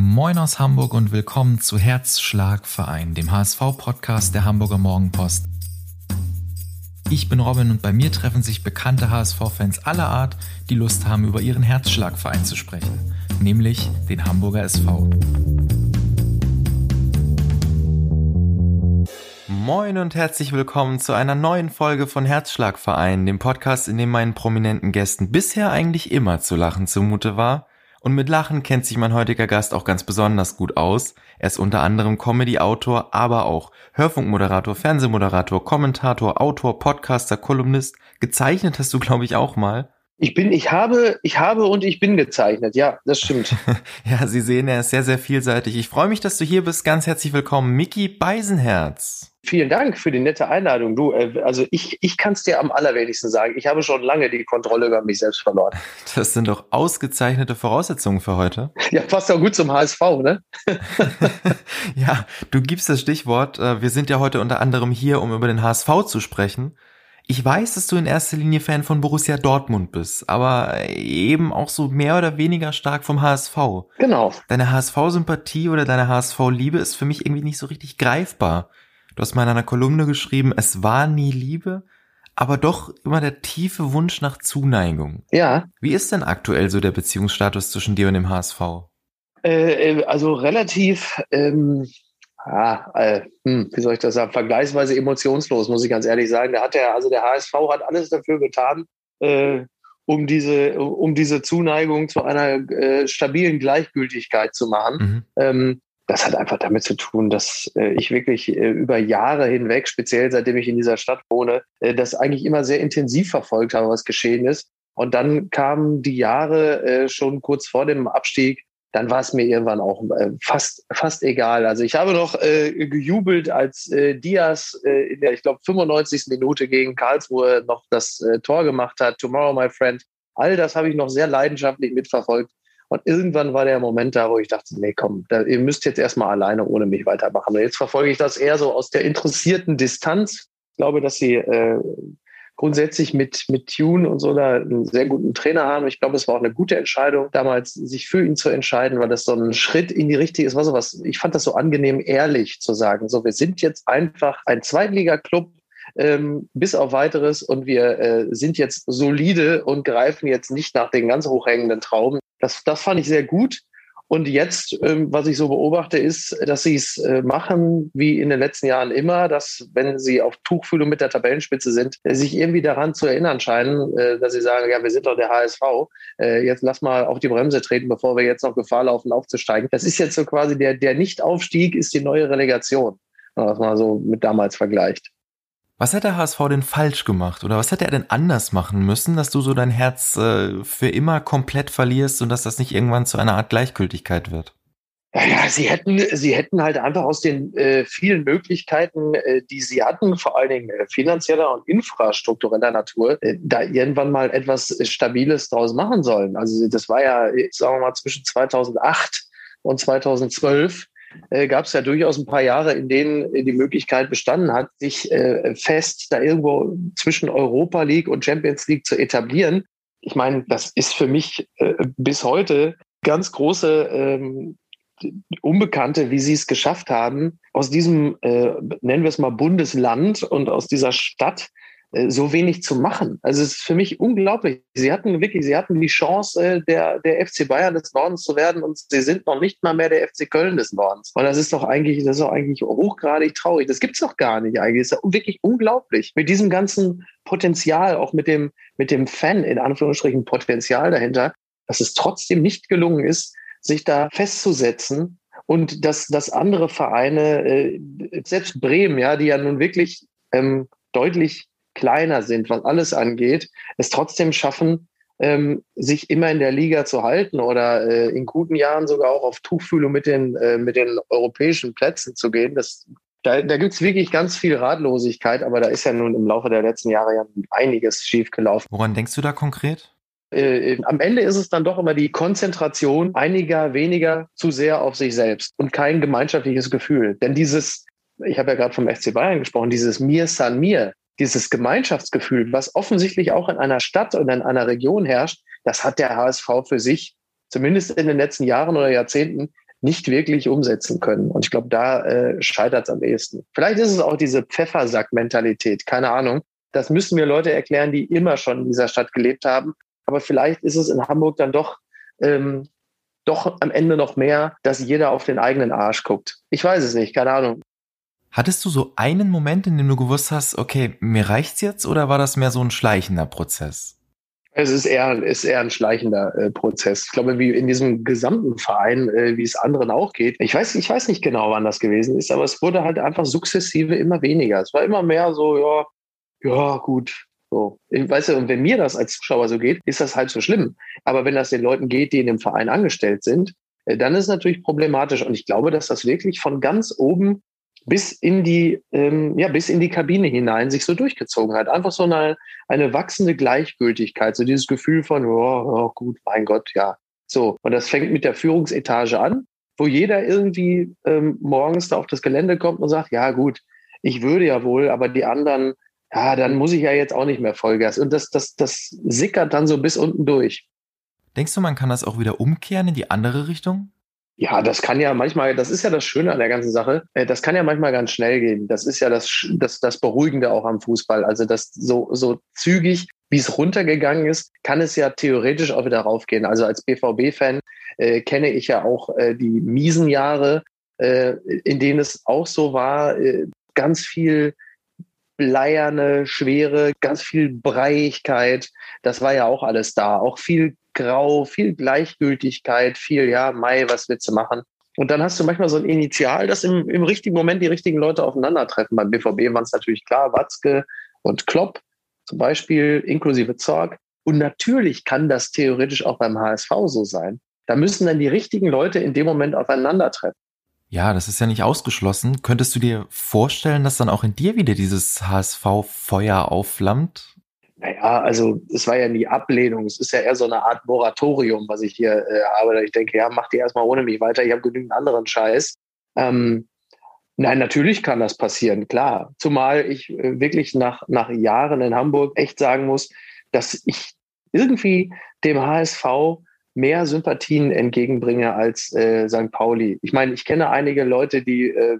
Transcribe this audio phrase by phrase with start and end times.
[0.00, 5.46] Moin aus Hamburg und willkommen zu Herzschlagverein, dem HSV-Podcast der Hamburger Morgenpost.
[7.10, 10.36] Ich bin Robin und bei mir treffen sich bekannte HSV-Fans aller Art,
[10.70, 15.10] die Lust haben, über ihren Herzschlagverein zu sprechen, nämlich den Hamburger SV.
[19.48, 24.34] Moin und herzlich willkommen zu einer neuen Folge von Herzschlagverein, dem Podcast, in dem meinen
[24.34, 27.67] prominenten Gästen bisher eigentlich immer zu lachen zumute war
[28.00, 31.14] und mit Lachen kennt sich mein heutiger Gast auch ganz besonders gut aus.
[31.38, 37.96] Er ist unter anderem Comedy-Autor, aber auch Hörfunkmoderator, Fernsehmoderator, Kommentator, Autor, Podcaster, Kolumnist.
[38.20, 39.88] Gezeichnet hast du, glaube ich, auch mal.
[40.20, 42.74] Ich bin, ich habe, ich habe und ich bin gezeichnet.
[42.74, 43.54] Ja, das stimmt.
[44.04, 45.76] ja, Sie sehen, er ist sehr, sehr vielseitig.
[45.76, 46.84] Ich freue mich, dass du hier bist.
[46.84, 49.32] Ganz herzlich willkommen, Mickey Beisenherz.
[49.44, 50.96] Vielen Dank für die nette Einladung.
[50.96, 53.54] Du, äh, also ich, ich kann es dir am allerwenigsten sagen.
[53.56, 55.78] Ich habe schon lange die Kontrolle über mich selbst verloren.
[56.16, 58.72] Das sind doch ausgezeichnete Voraussetzungen für heute.
[58.90, 60.42] Ja, passt auch gut zum HSV, ne?
[61.94, 63.60] ja, du gibst das Stichwort.
[63.60, 66.76] Äh, wir sind ja heute unter anderem hier, um über den HSV zu sprechen.
[67.30, 71.68] Ich weiß, dass du in erster Linie Fan von Borussia Dortmund bist, aber eben auch
[71.68, 73.54] so mehr oder weniger stark vom HSV.
[73.98, 74.32] Genau.
[74.48, 78.70] Deine HSV-Sympathie oder deine HSV-Liebe ist für mich irgendwie nicht so richtig greifbar.
[79.14, 81.82] Du hast mal in einer Kolumne geschrieben, es war nie Liebe,
[82.34, 85.24] aber doch immer der tiefe Wunsch nach Zuneigung.
[85.30, 85.66] Ja.
[85.82, 88.60] Wie ist denn aktuell so der Beziehungsstatus zwischen dir und dem HSV?
[89.42, 91.86] Äh, äh, also relativ ähm,
[92.38, 96.52] ah, äh, hm, wie soll ich das sagen, vergleichsweise emotionslos, muss ich ganz ehrlich sagen.
[96.52, 98.86] Da hat der, also der HSV hat alles dafür getan,
[99.20, 99.64] äh,
[100.06, 105.24] um diese, um diese Zuneigung zu einer äh, stabilen Gleichgültigkeit zu machen.
[105.36, 105.42] Mhm.
[105.42, 109.86] Ähm, das hat einfach damit zu tun, dass äh, ich wirklich äh, über Jahre hinweg,
[109.88, 113.90] speziell seitdem ich in dieser Stadt wohne, äh, das eigentlich immer sehr intensiv verfolgt habe,
[113.90, 114.70] was geschehen ist.
[114.94, 119.44] Und dann kamen die Jahre äh, schon kurz vor dem Abstieg, dann war es mir
[119.44, 121.66] irgendwann auch äh, fast, fast egal.
[121.66, 126.24] Also ich habe noch äh, gejubelt, als äh, Diaz äh, in der, ich glaube, 95.
[126.28, 129.18] Minute gegen Karlsruhe noch das äh, Tor gemacht hat.
[129.18, 130.02] Tomorrow, my friend.
[130.34, 132.50] All das habe ich noch sehr leidenschaftlich mitverfolgt.
[132.88, 135.98] Und irgendwann war der Moment da, wo ich dachte, nee, komm, da, ihr müsst jetzt
[135.98, 137.54] erstmal alleine ohne mich weitermachen.
[137.54, 140.48] Und jetzt verfolge ich das eher so aus der interessierten Distanz.
[140.70, 141.78] Ich glaube, dass sie äh,
[142.58, 145.86] grundsätzlich mit, mit Tune und so da einen sehr guten Trainer haben.
[145.86, 149.08] Ich glaube, es war auch eine gute Entscheidung, damals sich für ihn zu entscheiden, weil
[149.08, 152.02] das so ein Schritt in die richtige, war so was, ich fand das so angenehm,
[152.04, 153.08] ehrlich zu sagen.
[153.08, 155.52] So, wir sind jetzt einfach ein Zweitliga-Club,
[155.96, 160.90] ähm, bis auf weiteres und wir äh, sind jetzt solide und greifen jetzt nicht nach
[160.90, 162.18] den ganz hochhängenden Trauben.
[162.40, 163.60] Das, das fand ich sehr gut.
[164.08, 168.30] Und jetzt, ähm, was ich so beobachte, ist, dass sie es äh, machen, wie in
[168.30, 172.34] den letzten Jahren immer, dass, wenn sie auf Tuchfühlung mit der Tabellenspitze sind, äh, sich
[172.34, 175.60] irgendwie daran zu erinnern scheinen, äh, dass sie sagen, ja, wir sind doch der HSV,
[176.18, 179.68] jetzt lass mal auf die Bremse treten, bevor wir jetzt noch Gefahr laufen, aufzusteigen.
[179.70, 182.98] Das ist jetzt so quasi der, der Nichtaufstieg ist die neue Relegation,
[183.34, 185.10] wenn man das mal so mit damals vergleicht.
[185.80, 189.14] Was hat der HSV denn falsch gemacht oder was hätte er denn anders machen müssen,
[189.14, 193.06] dass du so dein Herz äh, für immer komplett verlierst und dass das nicht irgendwann
[193.06, 194.56] zu einer Art Gleichgültigkeit wird?
[195.14, 199.82] Ja, sie hätten, sie hätten halt einfach aus den äh, vielen Möglichkeiten, äh, die sie
[199.82, 205.48] hatten, vor allen Dingen äh, finanzieller und infrastruktureller Natur, äh, da irgendwann mal etwas Stabiles
[205.48, 206.36] draus machen sollen.
[206.36, 209.28] Also das war ja, sagen wir mal, zwischen 2008
[209.62, 210.88] und 2012
[211.30, 215.10] äh, gab es ja durchaus ein paar Jahre, in denen die Möglichkeit bestanden hat, sich
[215.10, 219.64] äh, fest da irgendwo zwischen Europa League und Champions League zu etablieren.
[220.00, 224.58] Ich meine, das ist für mich äh, bis heute ganz große ähm,
[225.42, 230.48] Unbekannte, wie sie es geschafft haben, aus diesem, äh, nennen wir es mal Bundesland und
[230.48, 231.67] aus dieser Stadt äh,
[232.08, 233.18] so wenig zu machen.
[233.22, 234.62] Also es ist für mich unglaublich.
[234.74, 238.36] Sie hatten wirklich, sie hatten die Chance, äh, der, der FC Bayern des Nordens zu
[238.36, 241.12] werden und sie sind noch nicht mal mehr der FC Köln des Nordens.
[241.14, 243.68] Und das ist doch eigentlich, das ist doch eigentlich hochgradig traurig.
[243.68, 244.88] Das gibt's doch gar nicht eigentlich.
[244.88, 246.12] Das ist wirklich unglaublich.
[246.14, 251.32] Mit diesem ganzen Potenzial, auch mit dem, mit dem Fan, in Anführungsstrichen Potenzial dahinter,
[251.66, 257.80] dass es trotzdem nicht gelungen ist, sich da festzusetzen und dass, dass andere Vereine, äh,
[258.24, 261.48] selbst Bremen, ja, die ja nun wirklich ähm, deutlich
[261.78, 264.88] kleiner sind, was alles angeht, es trotzdem schaffen,
[265.18, 269.22] ähm, sich immer in der Liga zu halten oder äh, in guten Jahren sogar auch
[269.22, 272.54] auf Tuchfühlung mit den, äh, mit den europäischen Plätzen zu gehen.
[272.54, 272.86] Das,
[273.22, 276.50] da da gibt es wirklich ganz viel Ratlosigkeit, aber da ist ja nun im Laufe
[276.50, 278.68] der letzten Jahre ja einiges schiefgelaufen.
[278.70, 279.92] Woran denkst du da konkret?
[280.30, 284.94] Äh, am Ende ist es dann doch immer die Konzentration einiger weniger zu sehr auf
[284.94, 287.14] sich selbst und kein gemeinschaftliches Gefühl.
[287.14, 287.86] Denn dieses,
[288.24, 292.74] ich habe ja gerade vom FC Bayern gesprochen, dieses Mir San Mir, dieses Gemeinschaftsgefühl, was
[292.74, 296.78] offensichtlich auch in einer Stadt und in einer Region herrscht, das hat der HSV für
[296.78, 297.16] sich,
[297.48, 301.30] zumindest in den letzten Jahren oder Jahrzehnten, nicht wirklich umsetzen können.
[301.30, 303.46] Und ich glaube, da äh, scheitert es am ehesten.
[303.54, 306.42] Vielleicht ist es auch diese Pfeffersack-Mentalität, keine Ahnung.
[306.72, 309.74] Das müssen mir Leute erklären, die immer schon in dieser Stadt gelebt haben.
[310.06, 311.78] Aber vielleicht ist es in Hamburg dann doch,
[312.20, 312.68] ähm,
[313.24, 316.38] doch am Ende noch mehr, dass jeder auf den eigenen Arsch guckt.
[316.50, 317.62] Ich weiß es nicht, keine Ahnung.
[318.30, 322.08] Hattest du so einen Moment, in dem du gewusst hast, okay, mir reicht's jetzt, oder
[322.08, 323.98] war das mehr so ein schleichender Prozess?
[324.52, 327.04] Es ist eher, ist eher ein schleichender äh, Prozess.
[327.06, 330.36] Ich glaube, wie in diesem gesamten Verein, äh, wie es anderen auch geht.
[330.40, 333.24] Ich weiß, ich weiß nicht genau, wann das gewesen ist, aber es wurde halt einfach
[333.24, 334.60] sukzessive immer weniger.
[334.60, 335.86] Es war immer mehr so, ja,
[336.42, 337.26] ja, gut.
[337.50, 337.78] So.
[337.90, 340.40] Ich weiß ja, und wenn mir das als Zuschauer so geht, ist das halt so
[340.40, 340.76] schlimm.
[341.04, 343.54] Aber wenn das den Leuten geht, die in dem Verein angestellt sind,
[343.86, 345.24] äh, dann ist es natürlich problematisch.
[345.24, 347.42] Und ich glaube, dass das wirklich von ganz oben
[347.88, 351.68] bis in die, ähm, ja, bis in die Kabine hinein sich so durchgezogen hat.
[351.68, 352.36] Einfach so eine,
[352.68, 356.96] eine wachsende Gleichgültigkeit, so dieses Gefühl von, oh, oh, gut, mein Gott, ja.
[357.26, 357.56] So.
[357.62, 359.46] Und das fängt mit der Führungsetage an,
[359.76, 363.60] wo jeder irgendwie ähm, morgens da auf das Gelände kommt und sagt, ja, gut,
[364.02, 365.74] ich würde ja wohl, aber die anderen,
[366.12, 367.98] ja, dann muss ich ja jetzt auch nicht mehr Vollgas.
[367.98, 370.66] Und das, das, das sickert dann so bis unten durch.
[371.36, 373.92] Denkst du, man kann das auch wieder umkehren in die andere Richtung?
[374.40, 377.26] Ja, das kann ja manchmal, das ist ja das Schöne an der ganzen Sache, äh,
[377.26, 378.68] das kann ja manchmal ganz schnell gehen.
[378.68, 381.24] Das ist ja das, das, das Beruhigende auch am Fußball.
[381.24, 386.02] Also das so, so zügig, wie es runtergegangen ist, kann es ja theoretisch auch wieder
[386.02, 386.44] raufgehen.
[386.44, 387.58] Also als BVB-Fan
[387.96, 390.62] äh, kenne ich ja auch äh, die miesen Jahre,
[390.98, 391.32] äh,
[391.64, 394.54] in denen es auch so war, äh, ganz viel
[395.36, 398.70] bleierne Schwere, ganz viel Breiigkeit.
[399.02, 400.18] Das war ja auch alles da.
[400.18, 404.62] Auch viel Grau, viel Gleichgültigkeit, viel, ja, Mai, was willst du machen?
[404.96, 407.98] Und dann hast du manchmal so ein Initial, dass im, im richtigen Moment die richtigen
[407.98, 408.96] Leute aufeinandertreffen.
[408.96, 410.84] Beim BVB waren es natürlich klar, Watzke
[411.22, 411.80] und Klopp
[412.26, 413.98] zum Beispiel, inklusive Zorg.
[414.24, 417.40] Und natürlich kann das theoretisch auch beim HSV so sein.
[417.66, 420.36] Da müssen dann die richtigen Leute in dem Moment aufeinandertreffen.
[420.88, 422.42] Ja, das ist ja nicht ausgeschlossen.
[422.42, 427.37] Könntest du dir vorstellen, dass dann auch in dir wieder dieses HSV-Feuer aufflammt?
[427.80, 429.86] Naja, also es war ja nie Ablehnung.
[429.86, 432.84] Es ist ja eher so eine Art Moratorium, was ich hier äh, habe.
[432.84, 434.44] Ich denke, ja, mach die erstmal ohne mich weiter.
[434.44, 435.74] Ich habe genügend anderen Scheiß.
[436.16, 436.68] Ähm,
[437.36, 439.32] nein, natürlich kann das passieren, klar.
[439.38, 443.10] Zumal ich äh, wirklich nach, nach Jahren in Hamburg echt sagen muss,
[443.52, 444.12] dass ich
[444.52, 445.12] irgendwie
[445.44, 446.04] dem HSV
[446.74, 449.52] mehr Sympathien entgegenbringe als äh, St.
[449.52, 449.98] Pauli.
[450.02, 451.98] Ich meine, ich kenne einige Leute, die äh,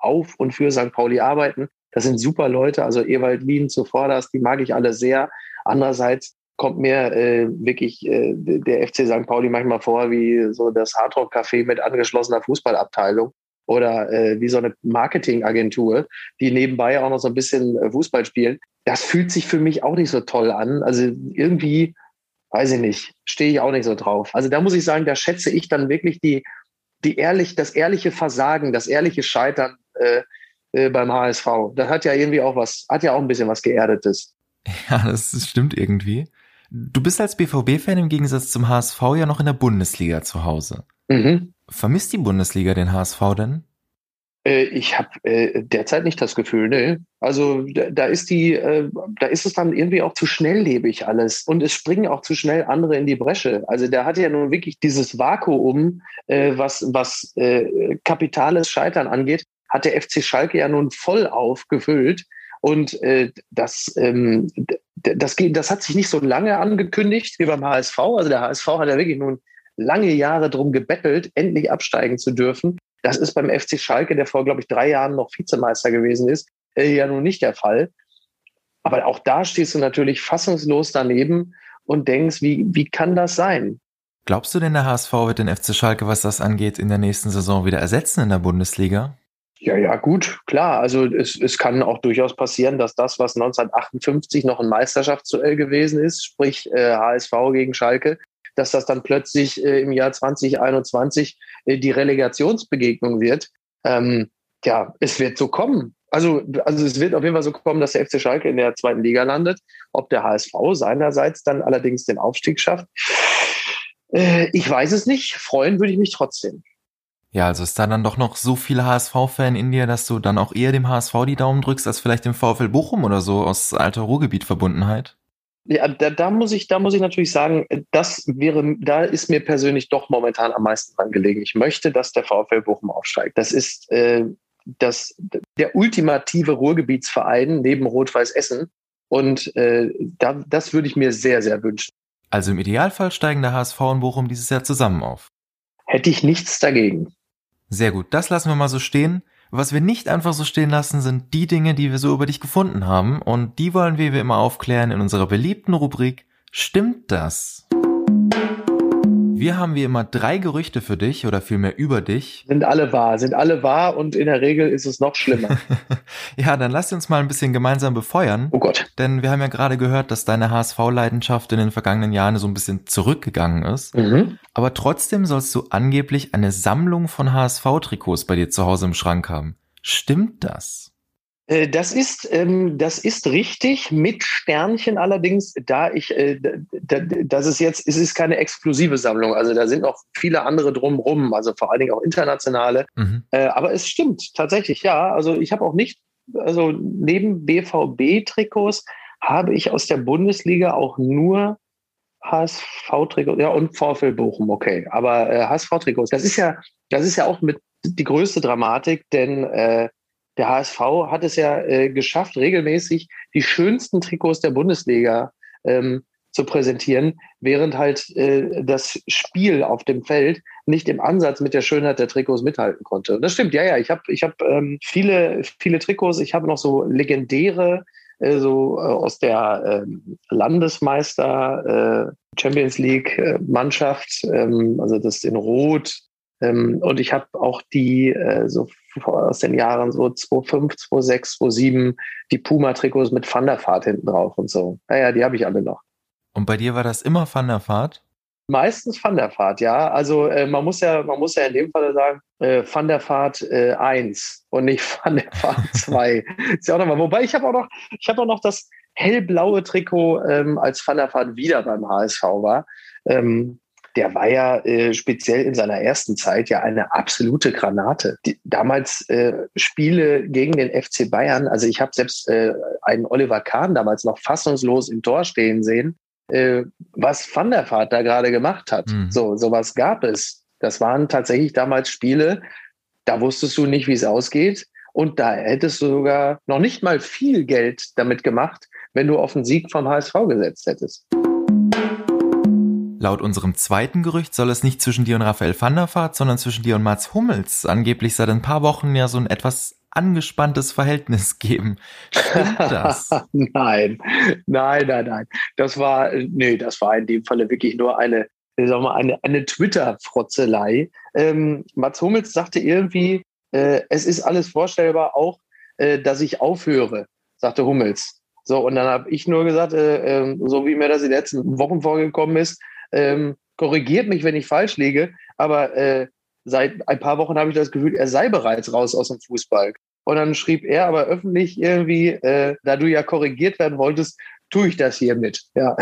[0.00, 0.92] auf und für St.
[0.92, 1.68] Pauli arbeiten.
[1.98, 5.30] Das sind super Leute, also Ewald Lien zuvorderst, die mag ich alle sehr.
[5.64, 9.26] Andererseits kommt mir äh, wirklich äh, der FC St.
[9.26, 13.32] Pauli manchmal vor wie so das Hardrock-Café mit angeschlossener Fußballabteilung
[13.66, 16.06] oder äh, wie so eine Marketingagentur,
[16.40, 18.60] die nebenbei auch noch so ein bisschen äh, Fußball spielen.
[18.84, 20.84] Das fühlt sich für mich auch nicht so toll an.
[20.84, 21.02] Also
[21.32, 21.96] irgendwie,
[22.50, 24.36] weiß ich nicht, stehe ich auch nicht so drauf.
[24.36, 26.44] Also da muss ich sagen, da schätze ich dann wirklich die,
[27.02, 30.22] die ehrlich, das ehrliche Versagen, das ehrliche Scheitern äh,
[30.86, 31.46] äh, beim HSV.
[31.74, 34.34] Das hat ja irgendwie auch was, hat ja auch ein bisschen was Geerdetes.
[34.90, 36.28] Ja, das stimmt irgendwie.
[36.70, 40.84] Du bist als BVB-Fan im Gegensatz zum HSV ja noch in der Bundesliga zu Hause.
[41.08, 41.54] Mhm.
[41.70, 43.64] Vermisst die Bundesliga den HSV denn?
[44.44, 47.00] Äh, ich habe äh, derzeit nicht das Gefühl, ne.
[47.20, 48.88] Also da, da ist die, äh,
[49.20, 52.64] da ist es dann irgendwie auch zu schnelllebig alles und es springen auch zu schnell
[52.64, 53.64] andere in die Bresche.
[53.66, 57.34] Also der hat ja nun wirklich dieses Vakuum, was was
[58.04, 62.24] kapitales Scheitern angeht, hat der FC Schalke ja nun voll aufgefüllt.
[62.60, 64.48] Und äh, das, ähm,
[64.96, 67.98] das, das hat sich nicht so lange angekündigt wie beim HSV.
[67.98, 69.40] Also der HSV hat ja wirklich nun
[69.76, 72.78] lange Jahre drum gebettelt, endlich absteigen zu dürfen.
[73.02, 76.48] Das ist beim FC Schalke, der vor, glaube ich, drei Jahren noch Vizemeister gewesen ist,
[76.74, 77.92] äh, ja nun nicht der Fall.
[78.82, 83.80] Aber auch da stehst du natürlich fassungslos daneben und denkst, wie, wie kann das sein?
[84.24, 87.30] Glaubst du denn, der HSV wird den FC Schalke, was das angeht, in der nächsten
[87.30, 89.16] Saison wieder ersetzen in der Bundesliga?
[89.60, 90.80] Ja, ja, gut, klar.
[90.80, 96.02] Also es, es kann auch durchaus passieren, dass das, was 1958 noch ein Meisterschaftsduell gewesen
[96.02, 98.18] ist, sprich äh, HSV gegen Schalke,
[98.54, 103.48] dass das dann plötzlich äh, im Jahr 2021 äh, die Relegationsbegegnung wird.
[103.84, 104.30] Ähm,
[104.64, 105.96] ja, es wird so kommen.
[106.10, 108.74] Also, also es wird auf jeden Fall so kommen, dass der FC Schalke in der
[108.76, 109.60] zweiten Liga landet.
[109.92, 112.86] Ob der HSV seinerseits dann allerdings den Aufstieg schafft,
[114.12, 115.34] äh, ich weiß es nicht.
[115.34, 116.62] Freuen würde ich mich trotzdem.
[117.30, 120.38] Ja, also ist da dann doch noch so viel HSV-Fan in dir, dass du dann
[120.38, 123.74] auch eher dem HSV die Daumen drückst, als vielleicht dem VfL Bochum oder so aus
[123.74, 125.16] alter Ruhrgebiet-Verbundenheit?
[125.66, 129.44] Ja, da, da muss ich, da muss ich natürlich sagen, das wäre, da ist mir
[129.44, 131.42] persönlich doch momentan am meisten dran gelegen.
[131.42, 133.36] Ich möchte, dass der VfL Bochum aufsteigt.
[133.36, 134.24] Das ist äh,
[134.78, 135.14] das,
[135.58, 138.70] der ultimative Ruhrgebietsverein neben Rot-Weiß Essen.
[139.08, 141.92] Und äh, da, das würde ich mir sehr, sehr wünschen.
[142.30, 145.28] Also im Idealfall steigen der HSV und Bochum dieses Jahr zusammen auf.
[145.86, 147.12] hätte ich nichts dagegen.
[147.68, 149.22] Sehr gut, das lassen wir mal so stehen.
[149.50, 152.40] Was wir nicht einfach so stehen lassen, sind die Dinge, die wir so über dich
[152.40, 153.22] gefunden haben.
[153.22, 157.67] Und die wollen wir wie immer aufklären in unserer beliebten Rubrik Stimmt das?
[159.40, 162.44] Wir haben wie immer drei Gerüchte für dich oder vielmehr über dich.
[162.46, 165.58] Sind alle wahr, sind alle wahr und in der Regel ist es noch schlimmer.
[166.36, 168.48] ja, dann lass uns mal ein bisschen gemeinsam befeuern.
[168.52, 168.86] Oh Gott.
[168.98, 172.54] Denn wir haben ja gerade gehört, dass deine HSV-Leidenschaft in den vergangenen Jahren so ein
[172.54, 173.94] bisschen zurückgegangen ist.
[173.94, 174.38] Mhm.
[174.54, 179.28] Aber trotzdem sollst du angeblich eine Sammlung von HSV-Trikots bei dir zu Hause im Schrank
[179.28, 179.56] haben.
[179.82, 180.87] Stimmt das?
[181.48, 187.46] Äh, das ist, ähm, das ist richtig, mit Sternchen allerdings, da ich, äh, da, das
[187.46, 191.52] ist jetzt, es ist keine exklusive Sammlung, also da sind noch viele andere drumrum, also
[191.58, 192.86] vor allen Dingen auch internationale.
[192.94, 193.24] Mhm.
[193.30, 195.12] Äh, aber es stimmt tatsächlich, ja.
[195.12, 195.98] Also ich habe auch nicht,
[196.34, 198.84] also neben BVB-Trikots
[199.22, 201.58] habe ich aus der Bundesliga auch nur
[202.22, 204.86] HSV-Trikots, ja, und VfL Bochum, okay.
[204.90, 206.56] Aber HSV-Trikots, das ist ja,
[206.90, 209.88] das ist ja auch mit die größte Dramatik, denn äh,
[210.38, 210.80] der HSV
[211.10, 215.32] hat es ja äh, geschafft, regelmäßig die schönsten Trikots der Bundesliga
[215.64, 221.54] ähm, zu präsentieren, während halt äh, das Spiel auf dem Feld nicht im Ansatz mit
[221.54, 223.16] der Schönheit der Trikots mithalten konnte.
[223.16, 223.76] Und das stimmt, ja, ja.
[223.76, 226.20] Ich habe ich hab, ähm, viele, viele Trikots.
[226.20, 227.84] Ich habe noch so legendäre,
[228.20, 235.24] äh, so äh, aus der ähm, Landesmeister äh, Champions League äh, Mannschaft, ähm, also das
[235.24, 235.98] in Rot.
[236.40, 238.68] Ähm, und ich habe auch die äh, so
[239.04, 241.96] aus den Jahren so 2005, 2006, 2007,
[242.30, 244.78] die Puma-Trikots mit Van der Vaart hinten drauf und so.
[244.88, 245.82] Naja, die habe ich alle noch.
[246.34, 248.02] Und bei dir war das immer Van der Vaart?
[248.50, 249.90] Meistens Van der Vaart, ja.
[249.90, 253.06] Also äh, man muss ja, man muss ja in dem Fall sagen, äh, Van der
[253.06, 256.24] Vaart äh, 1 und nicht Van der Vaart 2.
[256.58, 256.98] ist ja auch nochmal.
[256.98, 257.68] Wobei ich habe auch noch,
[257.98, 262.22] ich habe auch noch das hellblaue Trikot, ähm, als Van der Vaart wieder beim HSV
[262.22, 262.66] war.
[263.06, 263.60] Ähm,
[263.98, 268.16] der war ja äh, speziell in seiner ersten Zeit ja eine absolute Granate.
[268.24, 273.40] Die, damals äh, Spiele gegen den FC Bayern, also ich habe selbst äh, einen Oliver
[273.40, 276.62] Kahn damals noch fassungslos im Tor stehen sehen, äh,
[276.92, 278.86] was Van der Vaart da gerade gemacht hat.
[278.88, 279.10] Mhm.
[279.10, 280.44] So sowas gab es.
[280.60, 282.42] Das waren tatsächlich damals Spiele,
[283.04, 284.64] da wusstest du nicht, wie es ausgeht.
[284.92, 289.32] Und da hättest du sogar noch nicht mal viel Geld damit gemacht, wenn du auf
[289.32, 291.04] den Sieg vom HSV gesetzt hättest.
[293.08, 296.36] Laut unserem zweiten Gerücht soll es nicht zwischen dir und Raphael van der Vaart, sondern
[296.36, 300.72] zwischen dir und Mats Hummels angeblich seit ein paar Wochen ja so ein etwas angespanntes
[300.72, 301.76] Verhältnis geben.
[302.10, 303.08] Stimmt das?
[303.32, 303.96] nein,
[304.44, 305.26] nein, nein, nein.
[305.56, 308.26] Das war, nee, das war in dem Falle wirklich nur eine,
[308.58, 310.90] sag mal, eine, eine Twitter-Frotzelei.
[311.14, 313.22] Ähm, Mats Hummels sagte irgendwie,
[313.52, 315.38] äh, es ist alles vorstellbar, auch,
[315.78, 317.06] äh, dass ich aufhöre,
[317.38, 318.20] sagte Hummels.
[318.44, 321.18] So, und dann habe ich nur gesagt, äh, ähm, so wie mir das in den
[321.18, 322.60] letzten Wochen vorgekommen ist,
[322.92, 326.06] ähm, korrigiert mich, wenn ich falsch liege, aber äh,
[326.44, 329.72] seit ein paar Wochen habe ich das Gefühl, er sei bereits raus aus dem Fußball.
[330.04, 334.18] Und dann schrieb er aber öffentlich irgendwie, äh, da du ja korrigiert werden wolltest,
[334.50, 335.42] tue ich das hiermit.
[335.54, 335.76] Ja,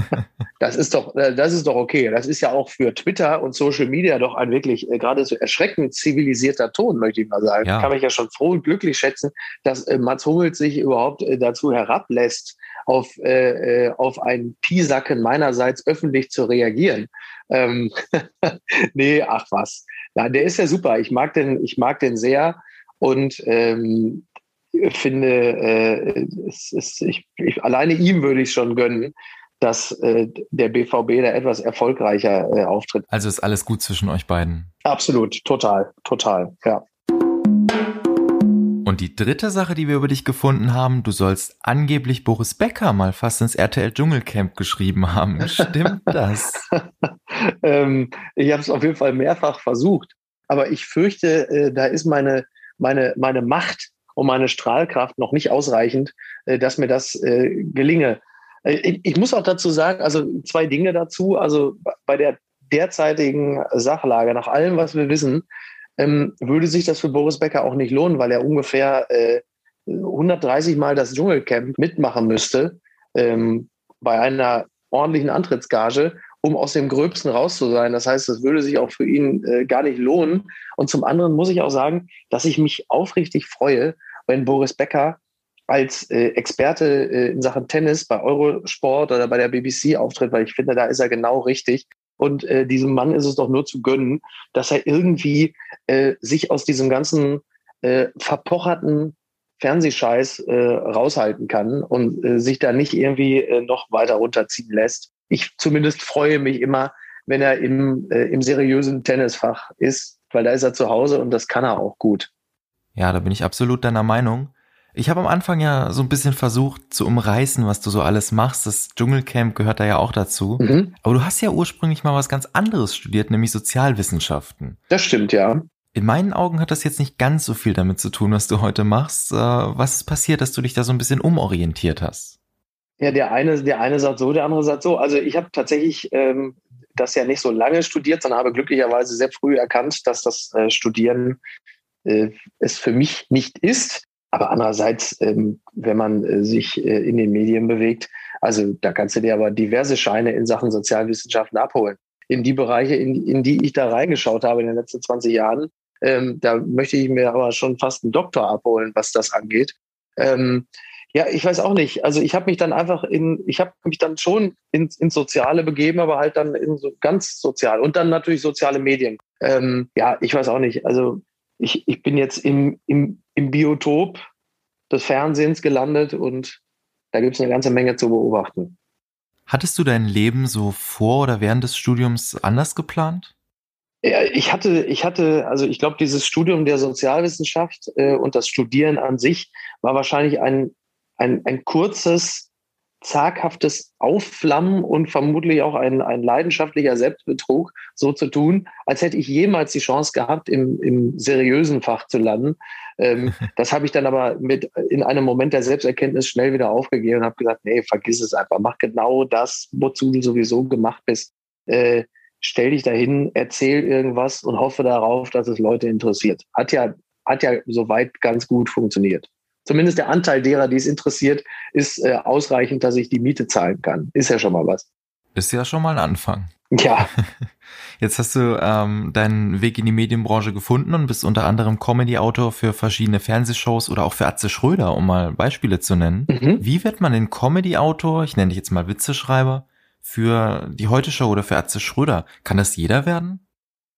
[0.60, 2.10] das ist doch, äh, das ist doch okay.
[2.10, 5.36] Das ist ja auch für Twitter und Social Media doch ein wirklich äh, gerade so
[5.36, 7.68] erschreckend zivilisierter Ton, möchte ich mal sagen.
[7.68, 7.80] Ja.
[7.80, 9.30] Kann mich ja schon froh und glücklich schätzen,
[9.64, 16.30] dass äh, Mats Hummels sich überhaupt dazu herablässt, auf, äh, auf ein Piesacken meinerseits öffentlich
[16.30, 17.06] zu reagieren.
[17.48, 17.92] Ähm,
[18.94, 19.86] nee, ach was.
[20.14, 20.98] Ja, der ist ja super.
[20.98, 22.62] Ich mag den, ich mag den sehr.
[22.98, 24.26] Und ähm,
[24.90, 29.14] finde, äh, es ist, ich, ich, alleine ihm würde ich schon gönnen,
[29.60, 33.04] dass äh, der BVB da etwas erfolgreicher äh, auftritt.
[33.08, 34.72] Also ist alles gut zwischen euch beiden.
[34.82, 36.84] Absolut, total, total, ja.
[38.84, 42.92] Und die dritte Sache, die wir über dich gefunden haben, du sollst angeblich Boris Becker
[42.92, 45.40] mal fast ins RTL Dschungelcamp geschrieben haben.
[45.48, 46.52] Stimmt das?
[47.62, 50.12] ähm, ich habe es auf jeden Fall mehrfach versucht,
[50.48, 52.44] aber ich fürchte, äh, da ist meine,
[52.78, 56.14] meine, meine Macht und meine Strahlkraft noch nicht ausreichend,
[56.46, 58.20] äh, dass mir das äh, gelinge.
[58.62, 61.36] Äh, ich muss auch dazu sagen, also zwei Dinge dazu.
[61.36, 61.76] Also
[62.06, 62.38] bei der
[62.72, 65.42] derzeitigen Sachlage, nach allem, was wir wissen,
[65.98, 69.06] ähm, würde sich das für Boris Becker auch nicht lohnen, weil er ungefähr
[69.86, 72.78] 130 Mal das Dschungelcamp mitmachen müsste
[73.14, 73.68] ähm,
[74.00, 77.92] bei einer ordentlichen Antrittsgage um aus dem Gröbsten raus zu sein.
[77.92, 80.50] Das heißt, das würde sich auch für ihn äh, gar nicht lohnen.
[80.76, 83.94] Und zum anderen muss ich auch sagen, dass ich mich aufrichtig freue,
[84.26, 85.18] wenn Boris Becker
[85.68, 90.44] als äh, Experte äh, in Sachen Tennis bei Eurosport oder bei der BBC auftritt, weil
[90.44, 91.86] ich finde, da ist er genau richtig.
[92.16, 94.20] Und äh, diesem Mann ist es doch nur zu gönnen,
[94.52, 95.54] dass er irgendwie
[95.86, 97.40] äh, sich aus diesem ganzen
[97.82, 99.16] äh, verpocherten
[99.60, 105.11] Fernsehscheiß äh, raushalten kann und äh, sich da nicht irgendwie äh, noch weiter runterziehen lässt
[105.32, 106.92] ich zumindest freue mich immer,
[107.26, 111.30] wenn er im, äh, im seriösen Tennisfach ist, weil da ist er zu Hause und
[111.30, 112.30] das kann er auch gut.
[112.94, 114.50] Ja, da bin ich absolut deiner Meinung.
[114.94, 118.30] Ich habe am Anfang ja so ein bisschen versucht zu umreißen, was du so alles
[118.30, 118.66] machst.
[118.66, 120.58] Das Dschungelcamp gehört da ja auch dazu.
[120.60, 120.94] Mhm.
[121.02, 124.76] Aber du hast ja ursprünglich mal was ganz anderes studiert, nämlich Sozialwissenschaften.
[124.90, 125.62] Das stimmt, ja.
[125.94, 128.60] In meinen Augen hat das jetzt nicht ganz so viel damit zu tun, was du
[128.60, 129.32] heute machst.
[129.32, 132.41] Äh, was ist passiert, dass du dich da so ein bisschen umorientiert hast?
[133.02, 134.96] Ja, der eine, der eine sagt so, der andere sagt so.
[134.96, 136.54] Also ich habe tatsächlich ähm,
[136.94, 140.70] das ja nicht so lange studiert, sondern habe glücklicherweise sehr früh erkannt, dass das äh,
[140.70, 141.40] Studieren
[142.04, 142.30] äh,
[142.60, 144.04] es für mich nicht ist.
[144.30, 148.08] Aber andererseits, ähm, wenn man äh, sich äh, in den Medien bewegt,
[148.40, 151.96] also da kannst du dir aber diverse Scheine in Sachen Sozialwissenschaften abholen.
[152.28, 155.70] In die Bereiche, in, in die ich da reingeschaut habe in den letzten 20 Jahren,
[156.02, 159.74] ähm, da möchte ich mir aber schon fast einen Doktor abholen, was das angeht.
[160.16, 160.68] Ähm,
[161.14, 162.04] ja, ich weiß auch nicht.
[162.04, 165.62] Also ich habe mich dann einfach in, ich habe mich dann schon ins, ins Soziale
[165.62, 169.18] begeben, aber halt dann in so ganz sozial und dann natürlich soziale Medien.
[169.40, 170.86] Ähm, ja, ich weiß auch nicht.
[170.86, 171.20] Also
[171.58, 174.20] ich, ich bin jetzt im, im, im Biotop
[174.90, 176.60] des Fernsehens gelandet und
[177.12, 178.78] da gibt es eine ganze Menge zu beobachten.
[179.46, 183.34] Hattest du dein Leben so vor oder während des Studiums anders geplant?
[184.02, 188.48] Ja, ich hatte, ich hatte, also ich glaube, dieses Studium der Sozialwissenschaft äh, und das
[188.48, 190.74] Studieren an sich war wahrscheinlich ein,
[191.22, 192.50] ein, ein kurzes
[193.00, 199.26] zaghaftes Aufflammen und vermutlich auch ein, ein leidenschaftlicher Selbstbetrug, so zu tun, als hätte ich
[199.26, 202.56] jemals die Chance gehabt, im, im seriösen Fach zu landen.
[202.98, 207.18] Ähm, das habe ich dann aber mit in einem Moment der Selbsterkenntnis schnell wieder aufgegeben
[207.18, 211.32] und habe gesagt, nee, vergiss es einfach, mach genau das, wozu du sowieso gemacht bist.
[211.66, 212.04] Äh,
[212.40, 216.42] stell dich dahin, erzähl irgendwas und hoffe darauf, dass es Leute interessiert.
[216.54, 216.94] Hat ja,
[217.26, 219.28] hat ja soweit ganz gut funktioniert
[219.64, 223.80] zumindest der Anteil derer, die es interessiert, ist äh, ausreichend, dass ich die Miete zahlen
[223.82, 224.10] kann.
[224.14, 224.90] Ist ja schon mal was.
[225.34, 226.48] Ist ja schon mal ein Anfang.
[226.70, 227.08] Ja.
[228.00, 232.50] Jetzt hast du ähm, deinen Weg in die Medienbranche gefunden und bist unter anderem Comedy-Autor
[232.50, 236.26] für verschiedene Fernsehshows oder auch für Atze Schröder, um mal Beispiele zu nennen.
[236.28, 236.58] Mhm.
[236.60, 239.66] Wie wird man den Comedy-Autor, ich nenne dich jetzt mal Witzeschreiber,
[240.00, 242.26] für die Heute-Show oder für Atze Schröder?
[242.42, 243.46] Kann das jeder werden?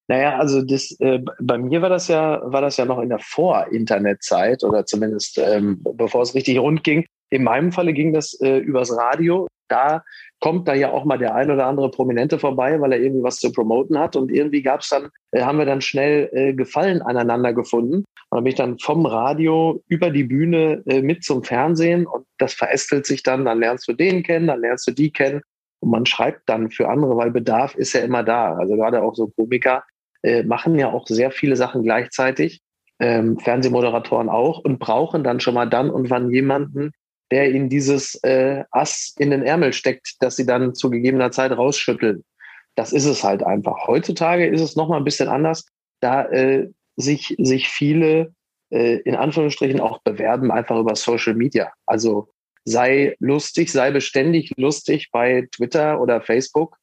[0.09, 3.21] Naja, also das, äh, bei mir war das ja, war das ja noch in der
[3.21, 7.07] Vor-Internet-Zeit oder zumindest ähm, bevor es richtig rund ging.
[7.31, 9.49] In meinem Falle ging das äh, übers Radio.
[9.69, 10.05] Da
[10.40, 13.37] kommt da ja auch mal der ein oder andere Prominente vorbei, weil er irgendwie was
[13.37, 14.14] zu promoten hat.
[14.14, 17.97] Und irgendwie gab's dann, äh, haben wir dann schnell äh, Gefallen aneinander gefunden.
[17.97, 22.27] Und dann bin ich dann vom Radio über die Bühne äh, mit zum Fernsehen und
[22.38, 23.47] das verästelt sich dann.
[23.47, 25.40] Dann lernst du den kennen, dann lernst du die kennen.
[25.81, 28.55] Und man schreibt dann für andere, weil Bedarf ist ja immer da.
[28.55, 29.83] Also gerade auch so Komiker,
[30.25, 32.63] äh, machen ja auch sehr viele Sachen gleichzeitig,
[32.99, 36.93] ähm, Fernsehmoderatoren auch, und brauchen dann schon mal dann und wann jemanden,
[37.31, 41.53] der ihnen dieses äh, Ass in den Ärmel steckt, dass sie dann zu gegebener Zeit
[41.53, 42.25] rausschütteln.
[42.75, 43.87] Das ist es halt einfach.
[43.87, 45.67] Heutzutage ist es noch mal ein bisschen anders,
[46.01, 48.33] da äh, sich, sich viele
[48.71, 51.73] äh, in Anführungsstrichen auch bewerben, einfach über Social Media.
[51.87, 52.29] Also
[52.65, 56.77] sei lustig, sei beständig lustig bei Twitter oder Facebook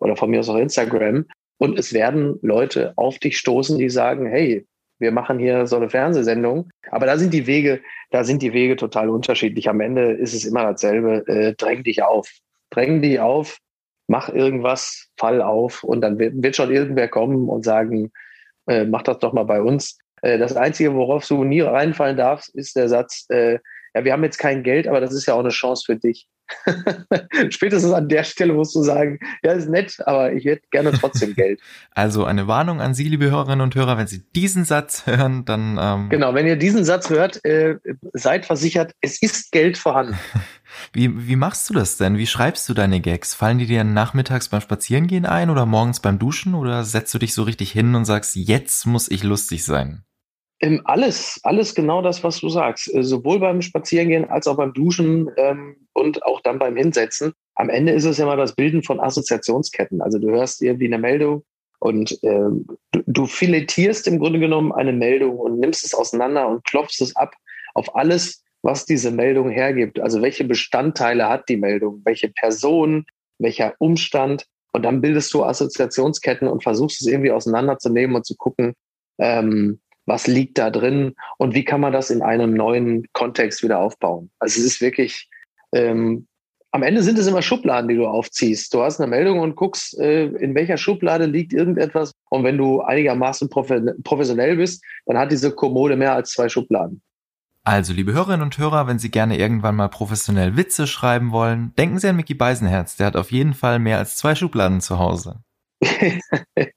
[0.00, 1.26] oder von mir aus auch Instagram
[1.58, 4.66] und es werden Leute auf dich stoßen, die sagen, hey,
[4.98, 6.70] wir machen hier so eine Fernsehsendung.
[6.90, 9.68] Aber da sind die Wege, da sind die Wege total unterschiedlich.
[9.68, 11.26] Am Ende ist es immer dasselbe.
[11.28, 12.28] Äh, dräng dich auf.
[12.70, 13.58] Dräng dich auf,
[14.08, 18.10] mach irgendwas, fall auf und dann wird, schon irgendwer kommen und sagen,
[18.66, 19.98] äh, mach das doch mal bei uns.
[20.22, 23.58] Äh, das Einzige, worauf du nie reinfallen darfst, ist der Satz, äh,
[23.94, 26.28] ja, wir haben jetzt kein Geld, aber das ist ja auch eine Chance für dich.
[27.50, 31.34] Spätestens an der Stelle musst du sagen, ja, ist nett, aber ich hätte gerne trotzdem
[31.36, 31.60] Geld.
[31.92, 35.78] Also eine Warnung an Sie, liebe Hörerinnen und Hörer, wenn Sie diesen Satz hören, dann...
[35.80, 37.76] Ähm genau, wenn ihr diesen Satz hört, äh,
[38.12, 40.18] seid versichert, es ist Geld vorhanden.
[40.92, 42.18] Wie, wie machst du das denn?
[42.18, 43.34] Wie schreibst du deine Gags?
[43.34, 47.32] Fallen die dir nachmittags beim Spazierengehen ein oder morgens beim Duschen oder setzt du dich
[47.32, 50.04] so richtig hin und sagst, jetzt muss ich lustig sein?
[50.60, 52.92] Ähm, alles, alles genau das, was du sagst.
[52.92, 57.32] Äh, sowohl beim Spazierengehen als auch beim Duschen ähm, und auch dann beim Hinsetzen.
[57.54, 60.00] Am Ende ist es ja mal das Bilden von Assoziationsketten.
[60.00, 61.44] Also du hörst irgendwie eine Meldung
[61.80, 66.64] und ähm, du, du filetierst im Grunde genommen eine Meldung und nimmst es auseinander und
[66.64, 67.34] klopfst es ab
[67.74, 70.00] auf alles, was diese Meldung hergibt.
[70.00, 73.04] Also welche Bestandteile hat die Meldung, welche Person,
[73.38, 74.46] welcher Umstand.
[74.72, 78.74] Und dann bildest du Assoziationsketten und versuchst es irgendwie auseinanderzunehmen und zu gucken,
[79.18, 83.78] ähm, was liegt da drin und wie kann man das in einem neuen Kontext wieder
[83.78, 84.30] aufbauen.
[84.38, 85.27] Also es ist wirklich,
[85.74, 86.26] ähm,
[86.70, 88.74] am Ende sind es immer Schubladen, die du aufziehst.
[88.74, 92.12] Du hast eine Meldung und guckst, äh, in welcher Schublade liegt irgendetwas.
[92.30, 97.02] Und wenn du einigermaßen professionell bist, dann hat diese Kommode mehr als zwei Schubladen.
[97.64, 101.98] Also, liebe Hörerinnen und Hörer, wenn Sie gerne irgendwann mal professionell Witze schreiben wollen, denken
[101.98, 102.96] Sie an Mickey Beisenherz.
[102.96, 105.40] Der hat auf jeden Fall mehr als zwei Schubladen zu Hause.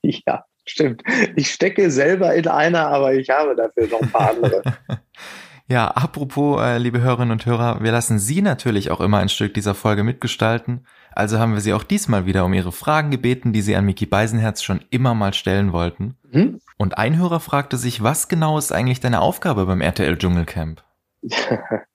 [0.04, 1.04] ja, stimmt.
[1.36, 4.62] Ich stecke selber in einer, aber ich habe dafür noch ein paar andere.
[5.67, 9.54] Ja, apropos, äh, liebe Hörerinnen und Hörer, wir lassen Sie natürlich auch immer ein Stück
[9.54, 10.86] dieser Folge mitgestalten.
[11.13, 14.06] Also haben wir Sie auch diesmal wieder um Ihre Fragen gebeten, die Sie an Miki
[14.06, 16.17] Beisenherz schon immer mal stellen wollten.
[16.32, 16.60] Hm?
[16.78, 20.84] Und ein Hörer fragte sich, was genau ist eigentlich deine Aufgabe beim RTL Dschungelcamp?